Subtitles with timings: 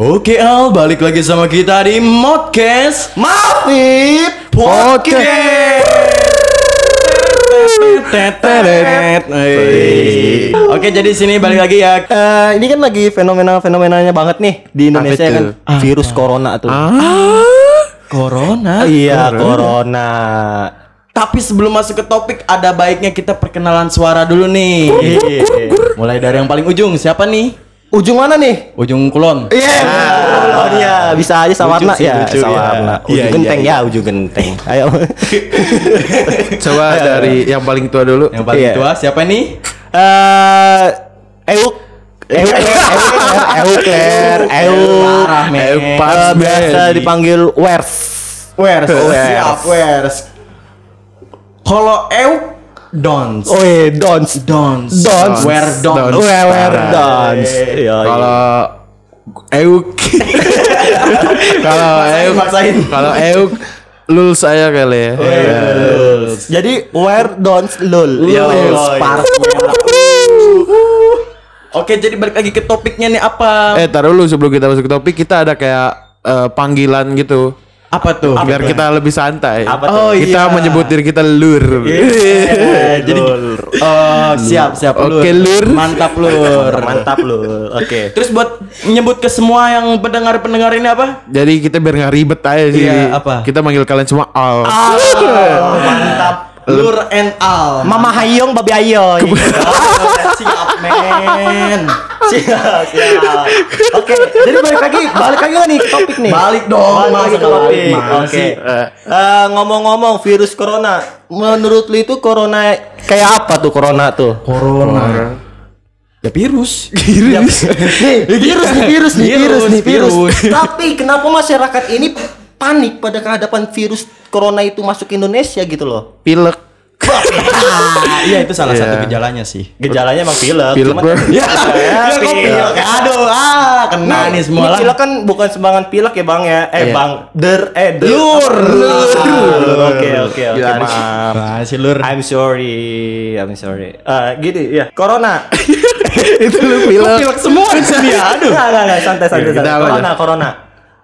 [0.00, 4.48] Oke Al, balik lagi sama kita di Modcast Mafib
[10.72, 12.00] Oke, jadi sini balik lagi ya.
[12.00, 15.76] Eh, ini kan lagi fenomena-fenomenanya banget nih di Indonesia Apa kan itu?
[15.84, 16.72] virus corona tuh.
[18.08, 18.88] Corona.
[18.88, 20.08] Iya, corona.
[21.12, 24.96] Tapi sebelum masuk ke topik, ada baiknya kita perkenalan suara dulu nih.
[26.00, 27.68] Mulai dari yang paling ujung, siapa nih?
[27.90, 28.70] Ujung mana nih?
[28.78, 29.50] Ujung kulon.
[29.50, 29.78] Iya.
[30.54, 32.94] Oh, iya, bisa aja sawarna Lucu sih, ya, lucu, sawarna.
[32.94, 32.94] iya.
[33.02, 34.50] Ujung Iya, genteng iya, ya, ujung genteng.
[34.62, 34.84] Ayo.
[36.62, 38.30] Coba dari yang paling tua dulu.
[38.30, 38.72] Yang paling Iya.
[38.78, 39.42] tua siapa nih?
[39.90, 40.86] Eh,
[41.50, 41.74] Euk
[42.30, 42.78] Euk Euk
[43.58, 43.82] Euk
[44.46, 45.26] Euk.
[45.50, 47.90] Eh, Eh, biasa dipanggil Wers.
[48.54, 48.86] Wers.
[48.86, 49.10] Wers.
[49.10, 50.16] Siap, Wers.
[51.66, 52.42] Kalau Euk
[52.90, 53.46] Dons.
[53.46, 54.42] Oh iya, Dons.
[54.42, 54.90] Dons.
[54.90, 55.38] Dons.
[55.46, 56.14] Where Dons.
[56.18, 56.90] Where Parah.
[56.90, 57.46] Dons.
[57.46, 57.96] Iya, iya.
[58.02, 58.42] Kalau
[59.50, 59.84] Euk
[61.66, 62.76] Kalau Euk maksain.
[62.90, 63.50] Kalau Euk
[64.10, 65.12] Lul saya kali ya.
[65.22, 65.62] Iya.
[66.50, 68.26] Jadi where Dons lul.
[68.26, 68.74] Iya, Lul.
[68.74, 68.98] Lul.
[68.98, 69.24] Parah.
[71.70, 73.78] Oke, jadi balik lagi ke topiknya nih apa?
[73.78, 77.54] Eh, taruh dulu sebelum kita masuk ke topik, kita ada kayak eh, panggilan gitu.
[77.90, 78.38] Apa tuh?
[78.46, 79.66] Biar kita lebih santai.
[79.66, 79.98] Apa tuh?
[79.98, 80.54] Oh, kita iya.
[80.54, 81.90] menyebut diri kita lur.
[81.90, 83.20] Eh, jadi
[83.82, 85.66] oh, siap siap Oke, Lur.
[85.74, 86.70] Mantap lur.
[86.86, 87.66] Mantap lul.
[87.74, 88.14] Oke.
[88.14, 91.26] Terus buat menyebut ke semua yang pendengar-pendengar ini apa?
[91.26, 92.86] Jadi kita biar nggak ribet aja sih.
[92.86, 93.42] Iya, apa?
[93.42, 94.70] Kita manggil kalian semua Al.
[95.86, 96.49] mantap.
[96.70, 97.82] Lur and Al.
[97.82, 99.18] Mama Hayong babi ayo.
[100.38, 101.82] siap men.
[102.30, 103.44] siap, siap.
[103.98, 104.14] Oke,
[104.46, 106.32] jadi balik lagi, balik lagi nih ke topik nih.
[106.32, 107.92] Balik dong, Balik lagi ke topik.
[107.92, 108.04] Oke.
[108.22, 108.48] masih.
[109.10, 114.38] Eh, ngomong-ngomong virus corona, menurut lu itu corona kayak apa tuh corona tuh?
[114.46, 115.36] Corona.
[116.20, 116.92] Ya virus.
[117.08, 117.64] Virus.
[117.64, 120.12] nih, virus nih, virus nih, virus Virus, nih, virus.
[120.12, 120.36] virus.
[120.52, 122.12] Tapi kenapa masyarakat ini
[122.60, 126.22] panik pada kehadapan virus corona itu masuk ke Indonesia gitu loh?
[126.22, 126.56] Pilek.
[128.20, 128.84] Iya itu salah Iya.
[128.84, 129.64] satu gejalanya sih.
[129.74, 130.74] Gejalanya emang pilek.
[130.74, 131.14] Pilek, bro.
[131.30, 132.74] Ya, ya kok pilek?
[132.76, 134.78] Aduh, ah, kena nih semua Ini lah.
[134.78, 136.92] pilek kan bukan sembarangan pilek ya bang ya Eh Iya.
[136.92, 138.54] bang Der Eh der Lur.
[139.88, 141.96] Oke oke oke maaf Nah, si lur.
[141.98, 142.76] I'm sorry
[143.34, 145.48] I'm sorry Eh gini ya Corona
[146.44, 147.16] Itu lu pilek.
[147.16, 148.36] pilek semua di sini ya.
[148.36, 148.52] Aduh.
[148.52, 150.10] Nggak nggak santai santai Ya, santai Corona?
[150.14, 150.48] Corona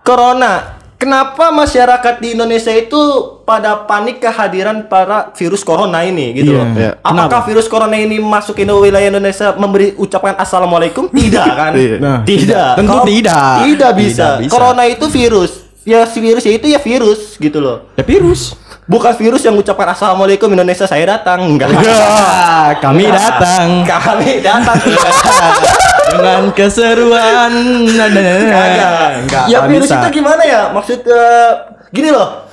[0.02, 0.52] Corona
[0.96, 2.96] Kenapa masyarakat di Indonesia itu
[3.44, 6.58] pada panik kehadiran para virus corona ini gitu Iya.
[6.58, 6.66] loh?
[6.72, 6.90] Iya.
[7.04, 11.12] Apakah virus corona ini masuk ke wilayah Indonesia memberi ucapan assalamualaikum?
[11.12, 11.76] Tidak kan?
[11.76, 11.96] Iya.
[12.00, 12.80] Nah, tidak.
[12.80, 13.54] tentu Kalau- tidak.
[13.60, 14.24] Tidak bisa.
[14.24, 14.52] Tidak bisa.
[14.56, 15.52] Corona itu virus.
[15.86, 17.92] Ya si virus ya itu ya virus gitu loh.
[17.94, 18.56] Ya virus.
[18.86, 21.42] Bukan virus yang ucapkan assalamualaikum Indonesia saya datang.
[21.42, 21.74] Enggak.
[21.82, 24.78] Ya, kami datang Kami datang.
[26.14, 27.50] dengan keseruan.
[27.82, 29.10] Nah, nah, nah, nah.
[29.18, 29.98] Enggak, Ya virus bisa.
[30.06, 30.70] itu gimana ya?
[30.70, 31.50] Maksud eh,
[31.90, 32.46] gini loh.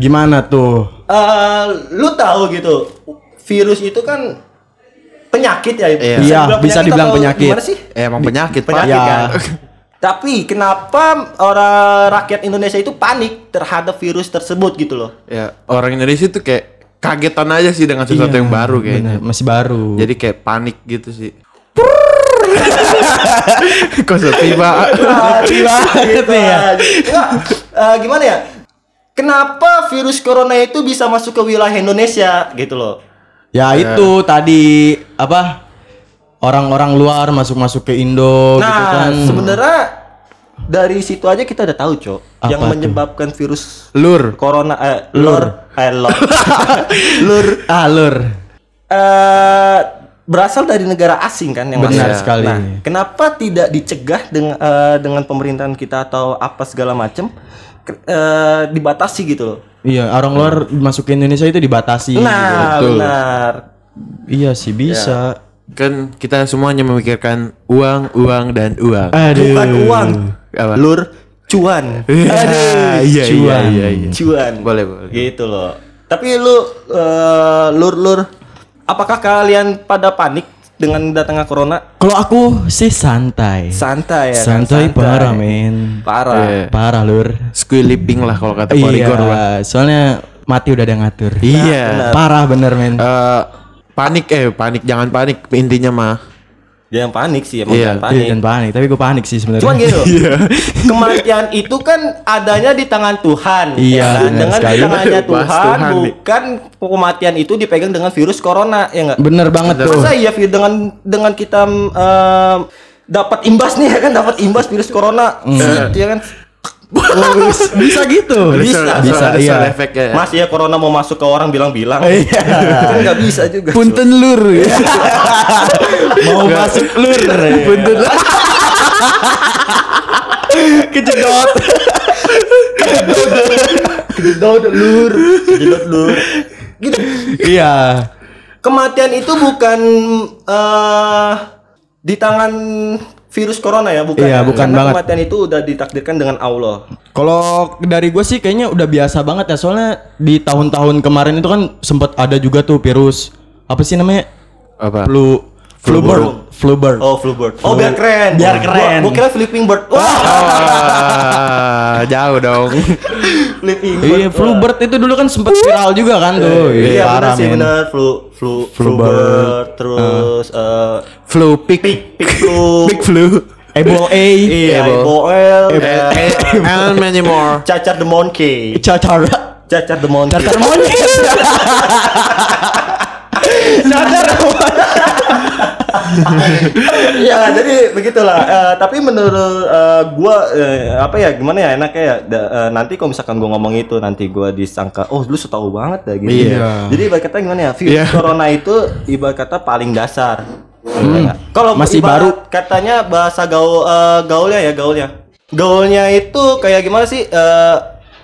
[0.00, 1.04] Gimana tuh?
[1.04, 2.88] Eh, lu tahu gitu.
[3.44, 4.40] Virus itu kan
[5.28, 5.88] penyakit ya.
[5.92, 6.18] Iya.
[6.24, 7.52] Iya, bisa dibilang atau penyakit.
[7.52, 7.76] Gimana sih?
[7.92, 8.72] Eh, emang penyakit, Pak.
[8.72, 9.04] Penyakit Ya.
[9.28, 9.28] kan.
[10.00, 15.12] Tapi kenapa orang rakyat Indonesia itu panik terhadap virus tersebut gitu loh?
[15.28, 19.20] Ya, orang Indonesia tuh kayak kagetan aja sih dengan sesuatu Iya, yang baru kayaknya.
[19.20, 20.00] bener, masih baru.
[20.00, 21.36] Jadi kayak panik gitu sih.
[24.08, 26.58] Kok sepi, banget nih ya.
[26.80, 27.28] Enggak,
[27.76, 28.36] eh, gimana ya?
[29.12, 33.04] Kenapa virus corona itu bisa masuk ke wilayah Indonesia gitu loh?
[33.52, 35.69] Ya itu tadi apa?
[36.40, 39.12] Orang-orang luar masuk-masuk ke Indo gitu Nah, kan.
[39.22, 39.78] sebenarnya
[40.62, 42.20] dari situ aja kita udah tahu, Cok.
[42.46, 42.70] Yang tuh?
[42.70, 44.32] menyebabkan virus Lur.
[44.34, 46.16] corona eh lur eh lur.
[47.28, 48.14] lur Ah, lur.
[48.88, 49.80] eh
[50.24, 52.18] berasal dari negara asing kan yang Benar masuk.
[52.18, 52.46] sekali.
[52.46, 57.28] Nah, kenapa tidak dicegah dengan eh, dengan pemerintahan kita atau apa segala macam
[57.82, 59.58] ke- eh, dibatasi gitu loh?
[59.80, 62.16] Iya, orang luar masuk ke Indonesia itu dibatasi.
[62.16, 62.96] Nah, betul.
[62.96, 63.52] benar.
[64.24, 65.36] Iya sih bisa.
[65.74, 69.10] Kan kita semuanya memikirkan uang, uang, dan uang.
[69.14, 69.44] Aduh.
[69.54, 70.08] Bukan uang,
[70.56, 70.74] Apa?
[70.76, 71.00] lur
[71.50, 72.06] cuan.
[72.06, 73.62] Aduh, iya, cuan.
[73.74, 74.10] iya, iya, iya.
[74.14, 74.52] Cuan.
[74.62, 75.10] Boleh, boleh.
[75.10, 75.74] Gitu loh.
[76.10, 76.56] Tapi lu
[76.90, 78.20] eh, lur lur
[78.86, 80.46] apakah kalian pada panik
[80.80, 81.76] dengan datangnya corona?
[82.00, 82.40] Kalau aku
[82.72, 83.70] sih santai.
[83.70, 84.42] Santai ya.
[84.42, 84.64] kan?
[84.64, 86.00] santai, parah, men.
[86.02, 86.40] Parah.
[86.40, 86.64] Iya.
[86.72, 87.36] Parah, lur.
[87.52, 91.32] Squiliping lah kalau kata Iya, soalnya mati udah ada yang ngatur.
[91.44, 92.10] Iya.
[92.10, 92.94] Parah bener, men.
[92.96, 93.42] Eh,
[94.00, 96.16] panik eh panik jangan panik intinya mah.
[96.90, 98.18] Jangan panik sih, emang Iya, jangan panik.
[98.18, 99.62] Iya, jangan panik, tapi gue panik sih sebenarnya.
[99.62, 100.06] Cuman gini loh,
[100.90, 103.66] kematian itu kan adanya di tangan Tuhan.
[103.78, 104.30] Iya, ya kan?
[104.34, 104.80] Dengan di sekali.
[104.82, 106.42] tangannya Bahas Tuhan, Tuhan bukan
[106.82, 109.18] kematian itu dipegang dengan virus corona, ya enggak?
[109.22, 110.02] Bener banget tuh.
[110.02, 112.58] Masa iya dengan dengan kita em,
[113.10, 116.18] dapat imbas nih ya kan dapat imbas virus corona Set, ya kan
[117.78, 118.40] bisa gitu.
[118.58, 119.70] Bisa, Bisa, bisa, ada iya.
[119.70, 120.14] efeknya ya.
[120.14, 122.42] Mas ya corona mau masuk ke orang bilang-bilang Iya.
[122.42, 124.42] kan nggak bisa juga Punten lur.
[126.26, 127.20] Mau masuk lur.
[127.62, 127.96] Punten.
[130.90, 131.50] Kejedot.
[134.20, 135.12] jedot lur
[135.48, 136.12] jedot lur
[136.82, 136.98] gitu
[137.40, 138.04] Iya.
[138.60, 139.80] kematian itu bukan
[140.44, 141.32] eh
[142.00, 142.52] di tangan
[143.30, 144.40] virus corona ya bukan Iya, ya?
[144.42, 144.92] bukan Karena banget.
[144.92, 146.90] kematian itu udah ditakdirkan dengan Allah.
[147.10, 147.40] Kalau
[147.78, 152.14] dari gue sih kayaknya udah biasa banget ya soalnya di tahun-tahun kemarin itu kan sempat
[152.14, 153.30] ada juga tuh virus
[153.64, 154.26] apa sih namanya?
[154.76, 155.06] Apa?
[155.06, 155.46] flu
[155.78, 156.98] flu bird flu bird.
[156.98, 157.54] Oh flu bird.
[157.62, 158.36] Oh biar keren.
[158.36, 159.00] Biar keren.
[159.00, 159.88] gua, kira flipping bird.
[159.88, 160.04] Wah.
[160.90, 162.68] Ah, jauh dong.
[163.62, 164.18] flipping bird.
[164.20, 166.68] Iya, flu bird itu dulu kan sempat viral juga kan tuh.
[166.72, 167.82] iya benar parah, sih benar.
[167.88, 169.66] Flu flu flu bird.
[169.76, 170.96] terus eh
[171.30, 171.80] Flu pick.
[171.80, 172.58] pig flu
[172.90, 173.24] Big flu.
[173.70, 175.30] Ebola A, iya Ebo.
[175.30, 177.62] Eboel Eh, And many more.
[177.62, 179.22] cacar the monkey cacar,
[179.64, 180.90] cacar the monkey cacar monyet.
[183.86, 184.26] cacar
[187.20, 189.30] ya jadi begitulah Eh, tapi menurut
[189.64, 193.54] eh, gua eh, apa ya gimana ya enaknya ya Da- eh, nanti kalau misalkan gua
[193.54, 196.90] ngomong itu nanti gua disangka oh lu setahu banget dah gitu Iya.
[196.90, 198.04] jadi ibarat kata gimana ya virus Iya.
[198.08, 198.74] corona itu
[199.06, 200.42] ibarat kata paling dasar
[200.82, 201.36] Ya.
[201.50, 205.06] kalau Masih ibarat katanya bahasa gaul eh, gaulnya ya gaulnya
[205.48, 207.76] gaulnya itu kayak gimana sih Eh,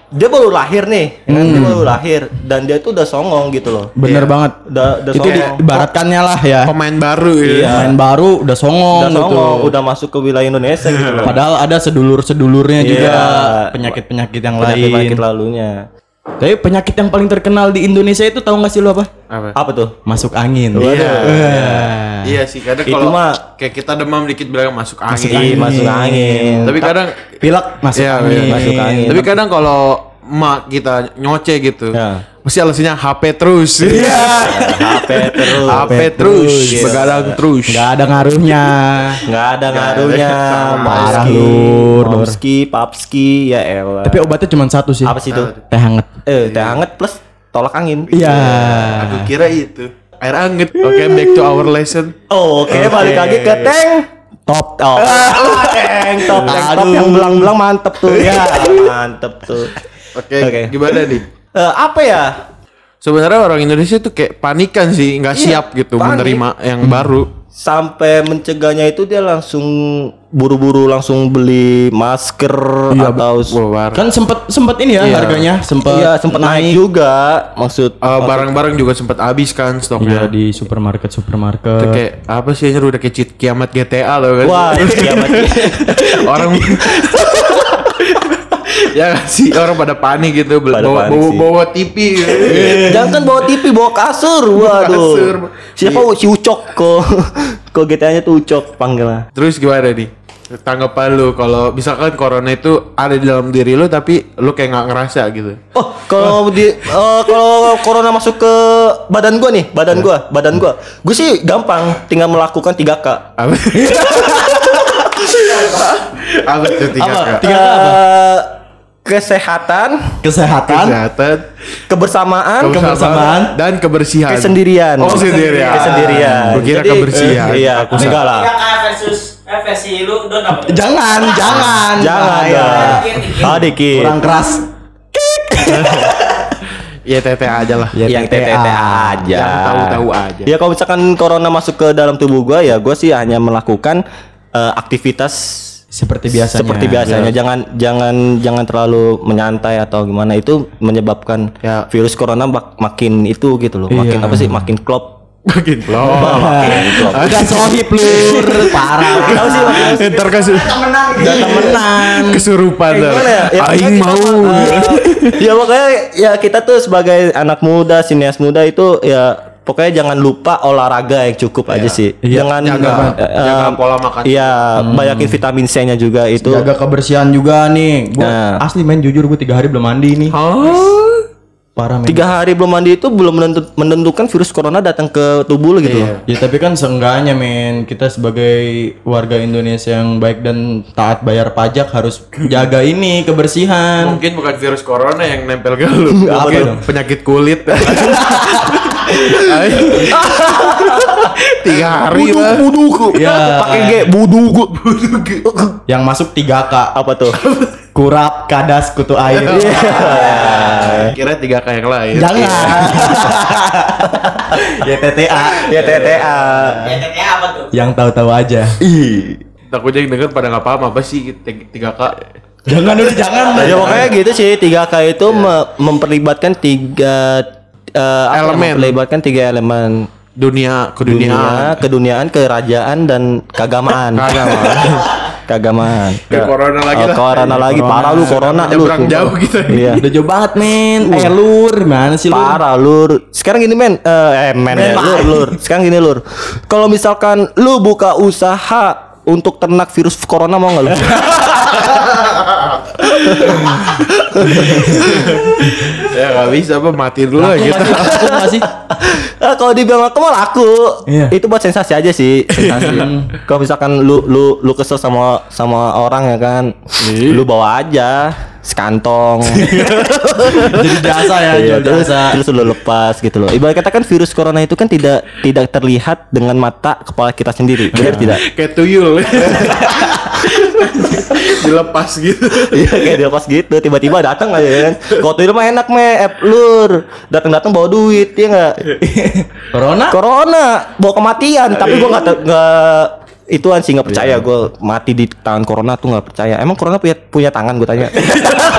[0.07, 1.45] dia baru lahir nih ya kan?
[1.45, 4.55] dia baru lahir dan dia tuh udah songong gitu loh Bener banget.
[4.65, 6.61] udah udah Itu songong diibaratkannya lah ya.
[6.65, 7.59] Pemain baru Iya.
[7.61, 7.73] ya.
[7.83, 9.21] Main baru udah songong, udah gitu.
[9.21, 13.25] songong udah masuk ke wilayah Indonesia gitu loh Padahal ada sedulur-sedulurnya juga Iya.
[13.75, 14.95] penyakit-penyakit yang penyakit lain.
[14.95, 15.71] penyakit lalunya
[16.27, 19.07] Tapi penyakit yang paling terkenal di Indonesia itu tahu nggak sih lu apa?
[19.27, 19.49] Apa?
[19.55, 20.75] apa tuh Masuk angin.
[20.75, 21.13] Iya.
[21.23, 22.21] Wah.
[22.27, 25.15] Iya sih kadang kalau mah- kayak kita demam dikit bilang masuk angin.
[25.15, 25.57] Masuk Iya, angin.
[25.57, 27.09] masuk angin Tapi kadang
[27.39, 28.35] Pilek masuk Iya, angin.
[28.37, 28.53] iya.
[28.53, 29.07] Masuk angin.
[29.07, 29.81] Tapi kadang kalau
[30.29, 32.27] mak kita nyoce gitu, Ya.
[32.41, 33.73] mesti alasannya HP terus.
[33.81, 34.23] Iya.
[34.97, 36.81] HP terus HP terus, Iya.
[36.83, 37.65] begadang terus.
[37.67, 38.65] Nggak ada ngaruhnya.
[39.23, 40.31] nggak ada ngaruhnya
[40.79, 42.05] Parah, Lur.
[42.09, 45.03] Momski, Papski ya elah Tapi obatnya cuma satu sih.
[45.03, 46.07] apa sih itu Teh hangat.
[46.25, 48.35] eh teh hangat plus tolak angin Iya.
[49.05, 50.73] Aku kira itu air anget.
[50.73, 52.15] Oke, back to our lesson.
[52.27, 53.91] oh, oke balik lagi ke tank
[54.43, 54.79] Top.
[54.79, 55.03] Oh,
[55.67, 58.47] tank top, tank top yang belang-belang mantep tuh ya,
[58.87, 59.67] mantep tuh.
[60.17, 60.61] Oke, Oke.
[60.69, 61.23] gimana nih?
[61.57, 62.25] Eh, apa ya?
[62.99, 66.21] Sebenarnya orang Indonesia tuh kayak panikan sih, nggak Iya, siap gitu panik.
[66.21, 67.23] menerima yang baru.
[67.49, 69.65] Sampai mencegahnya itu dia langsung
[70.29, 72.53] buru-buru langsung beli masker
[72.93, 73.95] atau Wah, parah.
[73.95, 75.17] Kan sempet sempet ini ya Iya.
[75.17, 77.13] harganya sempet Iya sempat naik juga
[77.57, 80.29] maksud Eh, barang-barang juga sempat habis kan Iya stoknya.
[80.29, 81.89] di supermarket Itu supermarket.
[81.89, 84.47] kayak apa sih anjir udah kayak cheat kiamat GTA loh kan.
[84.47, 85.29] Wah, kiamat.
[86.29, 86.51] orang
[88.97, 91.37] ya sih orang pada panik gitu Pada bawa, panik bawa, sih.
[91.37, 91.97] bawa TV
[92.97, 94.45] Jangan kan bawa TV, bawa kasur.
[94.49, 94.89] Waduh.
[94.89, 95.35] Kasur.
[95.77, 97.01] Siapa si Ucok kok?
[97.77, 99.29] Kok GTA-nya tuh Ucok panggilnya.
[99.31, 100.09] terus gimana nih
[100.57, 104.87] tanggapan lu kalau misalkan corona itu ada di dalam diri lu tapi lu kayak nggak
[104.87, 108.55] ngerasa gitu Oh, kalau di eh, kalau corona masuk ke
[109.11, 110.79] badan gua nih, badan gua, badan gua.
[111.03, 113.07] Gue sih gampang, tinggal melakukan 3K.
[113.35, 113.55] apa
[116.47, 117.19] apa tuh tiga Apa?
[117.27, 117.39] Kak?
[117.43, 117.91] Tiga K apa?
[119.07, 120.85] Eh, kesehatan, Kesehatan.
[120.91, 121.37] kesehatan
[121.87, 124.99] kebersamaan, kebersamaan, dan kebersihan kesendirian.
[124.99, 126.43] oh sendirian Kesendirian.
[126.59, 128.43] Gua kira Jadi, kebersihan eh, iya, aku enggak lah.
[128.43, 130.67] Tiga K versus eh, versi lu don apa?
[130.75, 131.95] Jangan, jangan.
[132.03, 133.47] Jangan dong.
[133.47, 134.03] Ah, dikit.
[134.03, 134.49] Kurang keras.
[137.07, 138.59] ya tete aja lah Ya, yang TTA.
[139.15, 139.39] Aja.
[139.39, 140.43] Yang tahu-tahu aja.
[140.43, 144.03] Ya kalau misalkan corona masuk ke dalam tubuh gua ya gua sih hanya melakukan
[144.51, 145.35] eh, aktivitas
[145.97, 146.61] Seperti biasanya.
[146.61, 147.31] seperti biasanya.
[147.31, 151.89] Jangan jangan jangan terlalu menyantai atau gimana itu menyebabkan Ya.
[151.89, 153.89] virus corona mak- makin itu gitu loh.
[153.89, 154.27] Makin Iya.
[154.27, 154.45] apa sih?
[154.47, 155.17] Makin klop.
[155.47, 156.19] makin loh
[157.07, 159.15] Udah sohib lur, parah.
[159.25, 162.23] Tahu sih makin ntar kasih Udah temenan.
[162.35, 163.13] kesurupan dah.
[163.15, 163.45] gimana ya?
[163.53, 164.19] Ya, aing kita mau
[165.47, 170.63] ya pokoknya ya kita tuh sebagai anak muda, sinias muda itu ya pokoknya jangan lupa
[170.63, 172.15] olahraga yang cukup aja sih.
[172.19, 174.23] Iya, Jangan jaga, eh, jaga eh, pola makan.
[174.23, 174.51] Iya,
[174.89, 176.49] banyakin vitamin C-nya juga itu.
[176.49, 178.15] Jaga kebersihan juga nih.
[178.15, 178.53] Gua Nah.
[178.63, 180.31] asli main jujur gue tiga hari belum mandi nih.
[181.77, 182.09] Parah men.
[182.09, 186.01] Tiga hari belum mandi itu belum menentu- menentukan virus corona datang ke tubuh lo gitu
[186.01, 186.25] loh.
[186.25, 188.57] Ya tapi kan seenggaknya men kita sebagai
[189.05, 190.57] warga Indonesia yang baik dan
[190.91, 194.09] taat bayar pajak harus jaga ini kebersihan.
[194.09, 196.81] mungkin bukan virus corona yang nempel ke lu Apa dong?
[196.81, 197.69] penyakit kulit
[201.63, 202.55] Tiga hari lah.
[202.59, 203.07] Buduku.
[203.19, 203.63] Ya.
[203.63, 204.65] Pakai G, buduku.
[205.85, 206.75] Yang masuk 3K.
[206.95, 207.33] Apa tuh?
[207.91, 209.41] Kurap, kadas, kutu air.
[211.17, 212.15] Kira tiga kayak yang lain.
[212.21, 212.51] Jangan.
[214.89, 215.43] YTTA.
[215.73, 216.39] Ya TTA.
[216.87, 217.65] YTT apa tuh?
[217.73, 218.63] Yang tahu-tahu aja.
[218.79, 219.41] Ih.
[219.67, 222.01] Takutnya yang denger pada nggak paham apa sih tiga tiga k.
[222.67, 223.45] Jangan udah jangan.
[223.63, 227.43] Ya pokoknya gitu sih 3K itu me- memperlibatkan tiga
[227.97, 228.61] eh, apa ya, Elemen.
[228.77, 229.91] memperlibatkan tiga elemen
[230.37, 231.81] Dunia dunia, keduniaan.
[231.81, 234.13] keduniaan, kerajaan dan keagamaan.
[234.21, 234.89] Keagamaan.
[235.49, 236.11] keagamaan.
[236.29, 237.17] Kayak corona lagi Oh, lah.
[237.17, 237.93] corona lagi Corona.
[237.95, 238.85] parah lu corona lu.
[238.85, 239.09] Sumpah.
[239.09, 239.59] jauh gitu.
[239.81, 239.93] Iya.
[239.97, 241.01] Udah jauh banget men.
[241.09, 242.37] Eh lur, mana sih lu?
[242.37, 243.33] Parah lur.
[243.33, 245.49] Sekarang gini men, eh eh, men, ya, lur, lur.
[245.57, 246.21] Sekarang gini lur.
[246.69, 248.85] Kalau misalkan lu buka usaha
[249.25, 250.93] untuk ternak virus corona mau nggak lu?
[256.17, 257.77] Ya nggak bisa apa mati dulu lah gitu.
[257.77, 258.61] Aku masih.
[259.37, 260.71] Ah, kalau dibilang aku mah laku.
[261.05, 261.27] Iya.
[261.31, 262.49] Itu buat sensasi aja sih.
[262.49, 262.97] Sensasi.
[263.45, 266.65] kalau misalkan lu lu lu kesel sama sama orang ya kan,
[267.13, 268.33] lu bawa aja
[268.67, 269.47] sekantong.
[270.83, 272.35] Jadi jasa ya, Iya, terus, jasa.
[272.35, 273.51] terus lu lepas gitu loh.
[273.55, 277.95] Ibarat katakan virus corona itu kan tidak tidak terlihat dengan mata kepala kita sendiri.
[277.95, 278.39] Benar tidak?
[278.59, 279.23] Kayak tuyul.
[281.67, 282.47] Dilepas gitu.
[282.73, 284.95] Iya kayak dilepas gitu tiba-tiba datang aja kan.
[285.21, 286.91] Kalau tuh mah enak me, eh, lur.
[287.29, 288.75] Datang-datang bawa duit ya enggak?
[289.75, 290.07] Corona?
[290.13, 290.65] Corona
[290.97, 293.05] bawa kematian, tapi gua nggak te- nggak
[293.47, 296.55] ituan sih nggak percaya gua mati di tangan corona tuh nggak percaya.
[296.59, 298.09] Emang corona punya punya tangan gue tanya.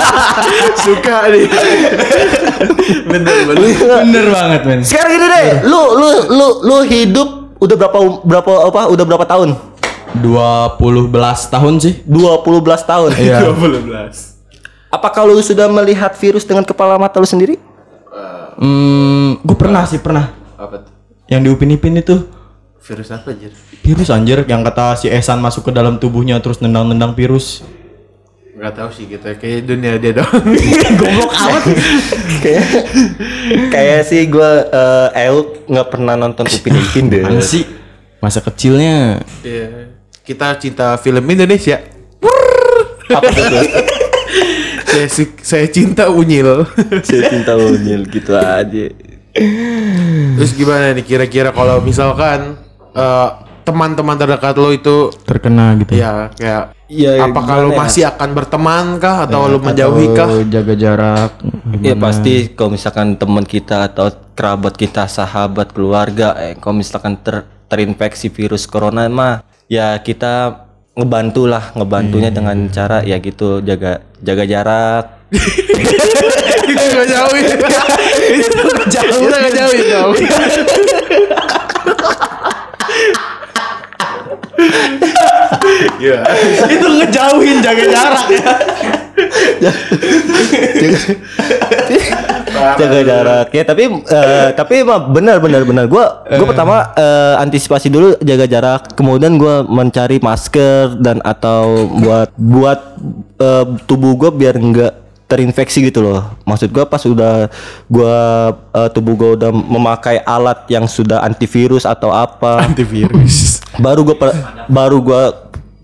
[0.83, 1.47] Suka nih.
[3.07, 3.65] bener bener.
[4.07, 4.79] Bener banget men.
[4.83, 9.49] Sekarang gini deh, lu lu lu lu hidup udah berapa berapa apa udah berapa tahun?
[10.19, 12.01] 20 belas tahun sih.
[12.03, 13.13] 20 belas tahun.
[13.15, 13.53] Iya.
[13.53, 14.37] 12.
[14.87, 17.59] Apakah lu sudah melihat virus dengan kepala mata lu sendiri?
[18.57, 20.33] Hmm, gue pernah sih pernah.
[20.57, 20.91] Apa tuh?
[21.29, 22.25] Yang di Upin Ipin itu
[22.81, 23.51] Virus apa anjir?
[23.83, 27.61] virus anjir yang kata si Esan masuk ke dalam tubuhnya terus nendang-nendang virus.
[28.57, 29.27] Gak tahu sih gitu.
[29.37, 30.41] Kayak dunia dia doang.
[30.99, 31.63] Goblok amat.
[32.41, 32.65] kayak
[33.69, 34.65] kayak sih gua
[35.13, 37.21] eh Euk nggak pernah nonton Upin Ipin deh.
[37.27, 37.67] Apaan sih?
[38.23, 39.86] Masa kecilnya Iya.
[40.27, 41.79] Kita cinta film Indonesia.
[43.07, 43.57] Apa itu?
[44.91, 45.07] saya,
[45.39, 46.67] saya cinta unyil.
[47.07, 48.91] Saya cinta unyil gitu aja.
[50.35, 52.59] Terus gimana nih kira-kira kalau misalkan
[52.91, 53.29] eh,
[53.63, 55.95] teman-teman terdekat lo itu terkena gitu.
[55.95, 57.79] ya kayak Ya, apakah lo gimana ya?
[57.83, 60.27] masih akan berteman kah atau lo menjauhi kah?
[60.47, 61.31] Jaga jarak.
[61.83, 67.43] Ya pasti kalau misalkan teman kita atau kerabat kita, sahabat, keluarga, eh kalau misalkan ter-
[67.67, 70.65] terinfeksi virus corona mah ya kita
[70.97, 75.05] ngebantu lah, ngebantunya dengan cara ya gitu jaga jaga jarak.
[76.67, 77.35] Itu gak jauh.
[78.41, 79.21] Itu gak jauh.
[79.21, 80.15] Itu gak jauh
[86.01, 86.23] ya.
[86.71, 88.51] Itu ngejauhin jaga jarak ya.
[92.75, 97.87] jaga jarak ya tapi eh, tapi emang benar benar benar gua gua pertama eh, antisipasi
[97.87, 102.79] dulu jaga jarak kemudian gua mencari masker dan atau buat buat
[103.37, 104.93] eh, tubuh gua biar enggak
[105.27, 107.51] terinfeksi gitu loh maksud gua pas udah
[107.87, 108.15] gua
[108.73, 113.59] eh, tubuh gua udah memakai alat yang sudah antivirus atau apa Antivirus.
[113.77, 114.37] baru gua per-
[114.67, 115.21] baru gua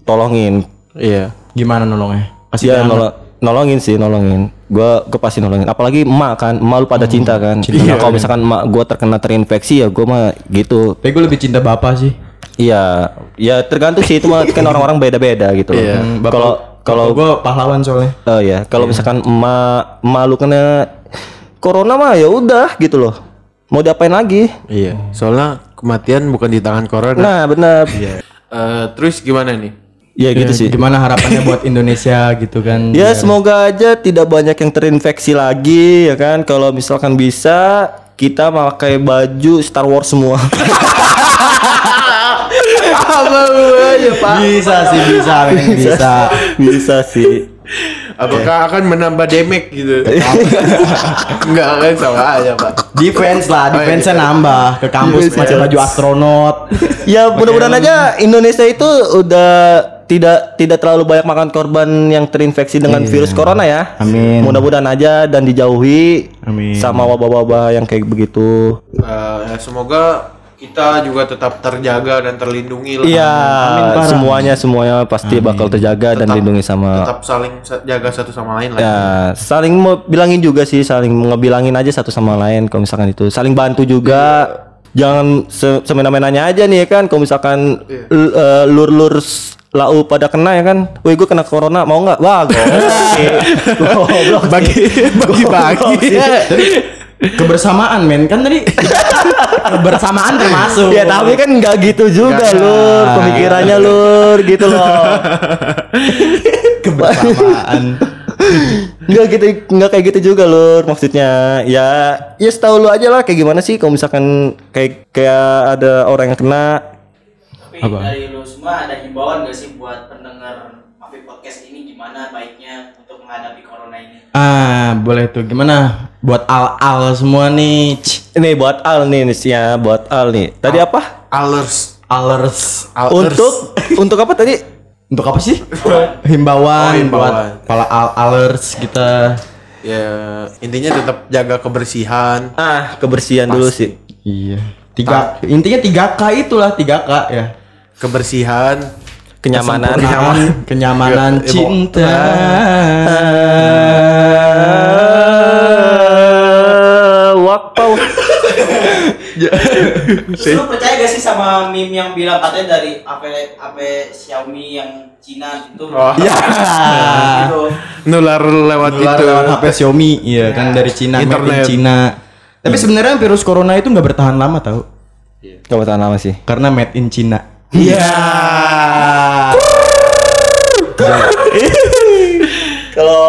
[0.01, 0.63] tolongin
[0.93, 1.33] Iya.
[1.53, 2.29] Gimana nolongnya?
[2.49, 2.89] Kasih Iya tangan.
[2.89, 4.53] nolong, nolongin sih nolongin.
[4.73, 5.69] Gua gue pasti nolongin.
[5.69, 7.61] Apalagi emak kan, emak lu pada cinta kan.
[7.61, 10.97] Nah, kalau misalkan emak gua terkena terinfeksi ya gua mah gitu.
[10.97, 12.11] Tapi gue lebih cinta bapak sih.
[12.57, 15.81] Iya, ya tergantung sih itu mah kan orang-orang beda-beda gitu loh.
[15.81, 15.97] Iya.
[16.01, 16.51] Hmm, Kalau
[16.83, 18.11] kalau gue pahlawan soalnya.
[18.27, 20.61] oh ya, kalau misalkan emak emak lu kena
[21.57, 23.15] corona mah ya udah gitu loh.
[23.73, 24.49] Mau diapain lagi?
[24.69, 24.93] Iya.
[25.13, 27.17] Soalnya kematian bukan di tangan corona.
[27.17, 27.89] Nah, benar.
[27.89, 29.73] Eh, terus gimana nih?
[30.13, 30.67] Ya gitu Ya, sih.
[30.69, 32.89] Gimana harapannya buat Indonesia gitu kan?
[32.97, 36.45] Ya Biar- semoga aja tidak banyak yang terinfeksi lagi ya kan.
[36.45, 40.37] Kalau misalkan bisa kita pakai baju Star Wars semua.
[42.93, 43.41] Apa
[43.93, 44.35] aja pak?
[44.41, 45.75] Bisa sih bisa, men.
[45.77, 46.13] bisa.
[46.57, 47.33] bisa sih.
[48.13, 50.05] Apakah akan menambah damage gitu?
[51.49, 52.73] Enggak kan sama aja pak.
[52.93, 56.55] Defense lah, defense-nya nambah ke kampus pakai baju astronot.
[57.09, 58.85] Ya mudah-mudahan aja Indonesia itu
[59.17, 63.97] udah tidak tidak terlalu banyak makan korban yang terinfeksi dengan virus corona ya.
[63.97, 64.45] Amin.
[64.45, 66.77] Mudah-mudahan aja dan dijauhi Amin.
[66.77, 68.77] sama wabah-wabah yang kayak begitu.
[68.93, 73.03] Eh, ya semoga kita juga tetap terjaga dan terlindungi lah.
[73.03, 73.33] Iya,
[74.07, 78.63] semuanya semuanya pasti bakal terjaga dan Tetap- dilindungi sama Tetap saling sa- jaga satu sama
[78.63, 78.79] lain lah.
[78.79, 78.97] Ya,
[79.35, 83.27] saling mau bilangin juga sih, saling ngebilangin aja satu sama lain kalau misalkan itu.
[83.27, 84.23] Saling bantu juga.
[84.93, 87.81] jangan se semena-menanya aja nih ya kan kalau misalkan
[88.13, 89.17] l- eh, lur-lur
[89.73, 90.77] lau pada kena ya kan?
[91.01, 92.21] Wih gue kena corona mau nggak?
[92.21, 92.45] Wah
[93.81, 94.85] goblok bagi
[95.17, 95.93] bagi bagi.
[97.23, 98.29] Kebersamaan men.
[98.29, 98.61] Kan tadi
[99.73, 100.93] kebersamaan termasuk.
[100.93, 103.05] ya tapi kan nggak gitu juga lur.
[103.17, 105.17] Pemikirannya lur gitu loh.
[106.85, 107.97] Kebersamaan.
[109.03, 111.63] nggak gitu nggak kayak gitu juga lur maksudnya.
[111.65, 113.81] Ya ya setahu lu aja lah kayak gimana sih?
[113.81, 116.92] Kalau misalkan kayak kayak ada orang yang kena
[117.73, 122.93] Tapi dari lu semua ada himbauan gak sih buat pendengar Mafi Podcast ini gimana baiknya
[122.95, 124.17] untuk menghadapi corona ini?
[124.31, 127.97] Ah, boleh tuh gimana buat al-al semua nih.
[128.31, 132.89] Ini buat Al nih nih ya buat Al nih tadi apa alers Alers.
[132.93, 133.53] alers untuk
[133.95, 134.53] untuk apa tadi
[135.05, 135.61] Untuk apa sih?
[136.25, 137.29] Himbauan, Oh, himbauan.
[137.29, 139.37] buat para al alers kita.
[139.83, 140.05] ya
[140.59, 144.61] intinya tetap jaga kebersihan ah kebersihan dulu sih Iya.
[144.93, 147.45] Tiga intinya tiga K itulah tiga K ya.
[148.03, 148.75] Kebersihan
[149.39, 149.95] kenyamanan
[150.69, 152.11] kenyamanan Ya, emo- cinta.
[157.33, 157.91] Wakpau
[159.33, 163.23] Terus lu percaya gak sih sama meme yang bilang katanya dari AP
[163.57, 163.77] AP
[164.13, 165.87] Xiaomi yang Cina itu?
[165.87, 166.13] Oh.
[166.19, 166.35] Ya.
[167.43, 167.63] Gitu.
[168.05, 171.65] nular lewat Keluar itu lewat HP Xiaomi, iya kan dari Cina, made in Internet.
[171.65, 171.97] Cina.
[172.59, 174.79] Tapi sebenarnya virus corona itu nggak bertahan lama tau?
[175.43, 177.39] Gak bertahan lama sih Karena made in Cina.
[177.73, 178.09] Iya.
[182.93, 183.25] Kalau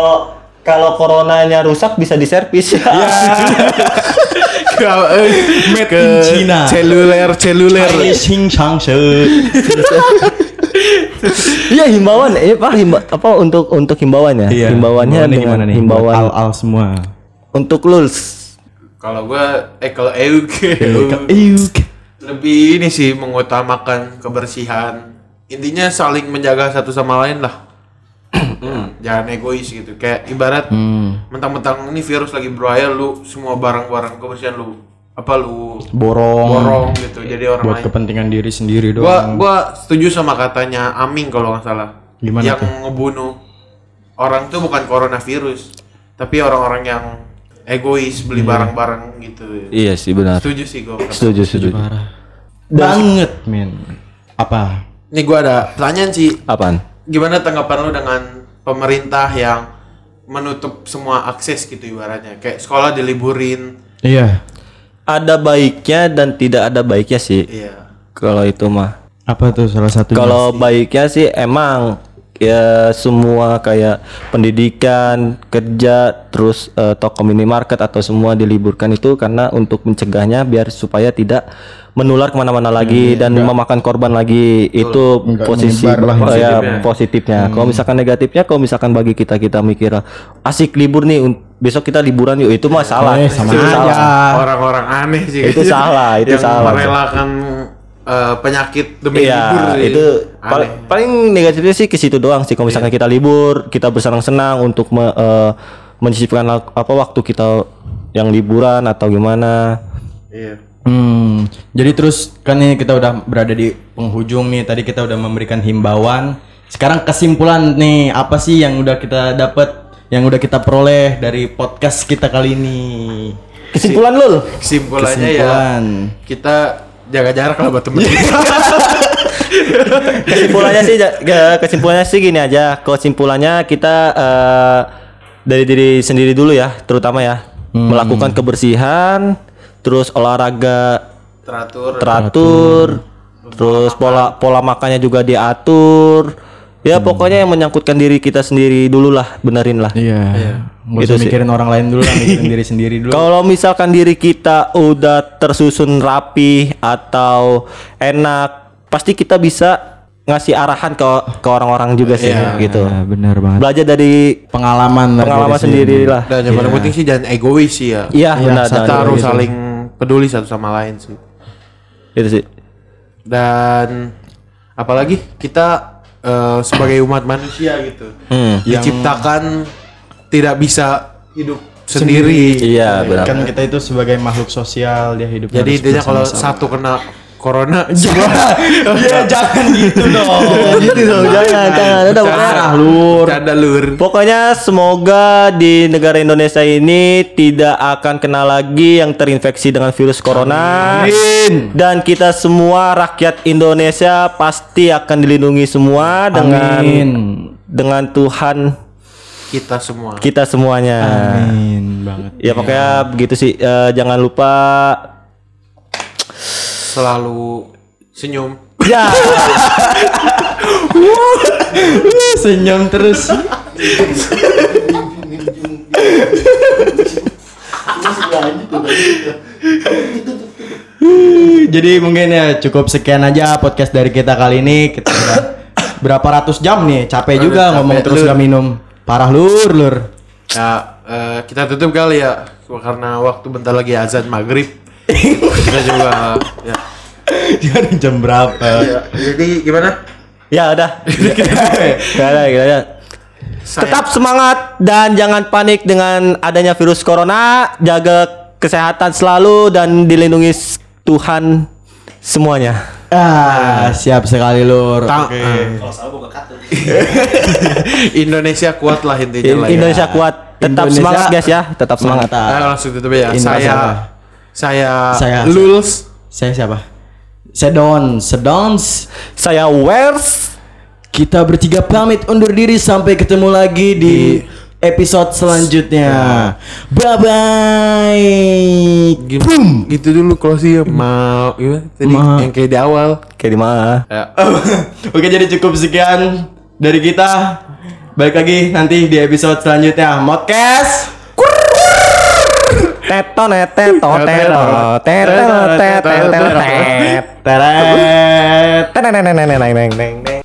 [0.61, 2.85] kalau coronanya rusak bisa diservis ya.
[4.75, 5.29] ke, eh,
[5.71, 6.59] Made ke in China.
[6.67, 8.93] seluler seluler Xing Chang She.
[11.71, 14.49] Iya himbauan eh apa himba, apa untuk untuk himbauannya?
[14.53, 15.75] himbauannya dengan gimana nih?
[15.81, 16.93] himbauan Al al semua.
[17.51, 18.17] untuk luls.
[18.99, 20.49] kalau gua eh kalau Euk
[21.29, 21.75] Iuk.
[22.25, 25.13] Lebih ini sih mengutamakan kebersihan.
[25.47, 27.69] Intinya saling menjaga satu sama lain lah.
[29.05, 29.95] Jangan egois gitu.
[29.95, 30.73] Kayak ibarat
[31.29, 34.81] mentang-mentang ini virus lagi berbahaya lu semua barang-barang kebersihan lu
[35.15, 36.49] apa lu Borong.
[36.51, 37.23] borong gitu.
[37.23, 37.85] Jadi orang Buat lain.
[37.87, 39.39] kepentingan diri sendiri gua doang.
[39.39, 41.91] gua setuju sama katanya Aming kalau nggak salah.
[42.19, 42.67] Gimana yang tuh?
[42.89, 43.33] ngebunuh
[44.17, 45.71] orang tuh bukan coronavirus
[46.15, 47.05] tapi orang-orang yang
[47.65, 50.41] egois beli barang-barang gitu Iya sih benar.
[50.41, 51.69] setuju sih gua Setuju setuju.
[51.73, 52.07] Parah.
[52.69, 53.77] Banget, men.
[54.37, 54.85] Apa?
[55.13, 56.33] Ini gua ada pertanyaan sih.
[56.49, 56.81] Apaan?
[57.05, 58.23] Gimana tanggapan lu dengan
[58.65, 59.69] pemerintah yang
[60.25, 62.41] menutup semua akses gitu ibaratnya?
[62.41, 63.79] Kayak sekolah diliburin.
[64.01, 64.41] Iya.
[65.05, 67.45] Ada baiknya dan tidak ada baiknya sih.
[67.45, 67.93] Iya.
[68.17, 69.05] Kalau itu mah.
[69.25, 70.13] Apa tuh salah satu?
[70.17, 72.01] Kalau baiknya sih emang
[72.39, 74.03] ya semua kayak
[74.35, 81.15] pendidikan, kerja, terus eh, toko minimarket atau semua diliburkan itu karena untuk mencegahnya biar supaya
[81.15, 81.47] tidak
[81.95, 86.83] menular ke mana-mana lagi dan memakan korban lagi itu Nggak posisi lah eh, ya, positifnya.
[86.83, 87.41] positifnya.
[87.55, 89.95] Kalau misalkan negatifnya, kalau misalkan bagi kita kita mikir
[90.43, 91.23] asik libur nih
[91.63, 93.15] besok kita liburan yuk itu mah salah.
[93.15, 93.79] Eh, sama Itu aja.
[93.79, 94.29] salah.
[94.43, 95.43] Orang-orang aneh sih.
[95.55, 96.73] Itu salah, itu yang salah.
[96.75, 97.29] merelakan
[98.05, 99.89] eh, penyakit demi libur Iya, sih.
[99.89, 100.05] itu
[100.39, 100.51] aneh.
[100.51, 102.53] pal- paling negatifnya sih ke situ doang sih.
[102.53, 105.51] Kalau misalkan kita libur, kita bersenang-senang untuk me, eh,
[105.99, 107.65] menyisipkan apa waktu kita
[108.13, 109.81] yang liburan atau gimana.
[110.29, 110.61] Iya.
[110.85, 114.69] Hmm, jadi terus kan ini kita udah berada di penghujung nih.
[114.69, 116.37] Tadi kita udah memberikan himbauan.
[116.69, 119.73] Sekarang kesimpulan nih, apa sih yang udah kita dapat,
[120.13, 122.81] yang udah kita peroleh dari podcast kita kali ini?
[123.73, 124.35] Kesimpulan lul.
[124.61, 125.83] Kesimpulannya Kesimpulan.
[125.83, 126.57] ya kita
[127.09, 128.01] jaga jarak lah buat temen.
[130.25, 132.79] Kesimpulannya sih ke- kesimpulannya sih gini aja.
[132.79, 134.81] Kesimpulannya kita eh,
[135.43, 137.45] dari diri sendiri dulu ya, terutama ya.
[137.75, 139.35] Melakukan kebersihan,
[139.83, 141.11] terus olahraga
[141.43, 141.99] Teratur.
[141.99, 142.87] teratur,
[143.51, 146.39] terus pola pola makannya juga diatur.
[146.85, 149.89] Ya pokoknya yang menyangkutkan diri kita sendiri dulu lah, benerin lah.
[149.97, 150.69] Iya.
[150.85, 151.25] Nggak Itu usah sih.
[151.25, 153.11] mikirin orang lain dulu lah, mikirin diri sendiri dulu.
[153.11, 157.65] Kalau misalkan diri kita udah tersusun rapi atau
[157.97, 158.49] enak,
[158.87, 159.81] pasti kita bisa
[160.25, 161.09] ngasih arahan ke
[161.41, 162.85] ke orang-orang juga sih gitu.
[162.85, 163.59] Iya, benar banget.
[163.61, 164.13] Belajar dari
[164.45, 166.23] Pengalaman lah pengalaman sendiri lah.
[166.25, 168.09] Dan yang paling penting sih jangan egois sih ya.
[168.09, 169.29] Iya, benar Kita harus gitu.
[169.29, 169.53] saling
[169.97, 171.17] peduli satu sama lain sih.
[172.13, 172.45] Itu sih.
[173.25, 174.13] dan
[174.77, 175.94] apalagi kita
[176.25, 178.65] eh, sebagai umat manusia gitu Hmm.
[178.65, 179.69] diciptakan
[180.29, 183.29] tidak bisa hidup sendiri, Iya, benar.
[183.29, 186.97] Kan kita itu sebagai makhluk sosial dia hidup jadi intinya kalau satu kena
[187.45, 187.85] corona
[189.05, 190.81] ya jangan gitu dong.
[190.81, 192.03] gitu dong, jangan, jangan.
[192.09, 193.27] Udah, pokoknya- lur.
[193.29, 199.93] Canda lur Pokoknya semoga di negara Indonesia ini tidak akan kena lagi yang terinfeksi dengan
[199.93, 201.05] virus corona.
[201.05, 201.77] Amin.
[201.77, 207.09] Dan kita semua rakyat Indonesia pasti akan dilindungi semua dengan Amin.
[207.69, 208.73] dengan Tuhan
[209.53, 210.99] kita semua kita semuanya.
[211.47, 212.31] Amin banget.
[212.43, 213.55] Ya pokoknya begitu sih.
[213.55, 214.51] Eh, jangan lupa
[216.95, 217.75] selalu
[218.15, 218.55] senyum
[218.87, 219.11] ya
[222.43, 223.27] Senyum terus.
[231.75, 234.95] Jadi mungkin ya cukup sekian aja podcast dari kita kali ini.
[234.95, 235.11] Kita
[235.99, 238.29] berapa ratus jam nih, capek juga capek, ngomong terus Lur.
[238.31, 238.67] gak minum.
[239.05, 239.97] Parah lur lur.
[240.55, 246.11] ya eh, kita tutup kali ya karena waktu bentar lagi azan maghrib kita juga
[246.69, 246.77] ya
[247.61, 248.53] Jadi jam berapa?
[248.61, 250.05] Ya, jadi gimana
[250.53, 250.91] ya udah.
[252.15, 252.83] Ya udah, ya udah.
[253.65, 257.73] Tetap semangat dan jangan panik dengan adanya virus corona.
[257.81, 260.53] Jaga kesehatan selalu dan dilindungi
[261.03, 261.65] Tuhan
[262.21, 262.93] semuanya.
[263.09, 265.09] Ah, siap sekali lur.
[265.09, 265.41] Ta- Oke.
[265.41, 265.65] ah.
[265.81, 266.29] Kalau salah gue.
[268.15, 269.75] Indonesia kuat lah intinya lah ya.
[269.75, 270.35] Indonesia kuat.
[270.61, 271.61] Tetap Indonesia semangat guys ya.
[271.73, 272.29] Tetap semangat.
[272.31, 273.33] Ayo langsung tutup ya.
[273.33, 274.14] Indra saya?
[274.55, 276.07] Saya Saya- Luls.
[276.31, 276.79] Saya siapa?
[277.51, 279.07] Sedon, Sedons.
[279.35, 280.55] Saya Wers.
[281.11, 284.17] Kita bertiga pamit undur diri sampai ketemu lagi di
[284.81, 286.11] episode selanjutnya.
[286.91, 288.31] Bye bye.
[289.39, 289.87] Boom.
[289.87, 293.11] Gitu dulu closing mau gimana tadi Ma- yang kayak di awal.
[293.39, 293.91] Kayak di mana?
[294.11, 294.23] Ya.
[295.15, 297.63] Oke jadi cukup sekian dari kita.
[298.15, 300.19] Balik lagi nanti di episode selanjutnya.
[300.19, 301.15] Modcast.
[303.09, 305.01] Teto net teto teto teto.
[305.05, 306.09] teto.
[306.09, 306.33] Teto
[307.45, 308.93] Teret.
[308.93, 310.44] teto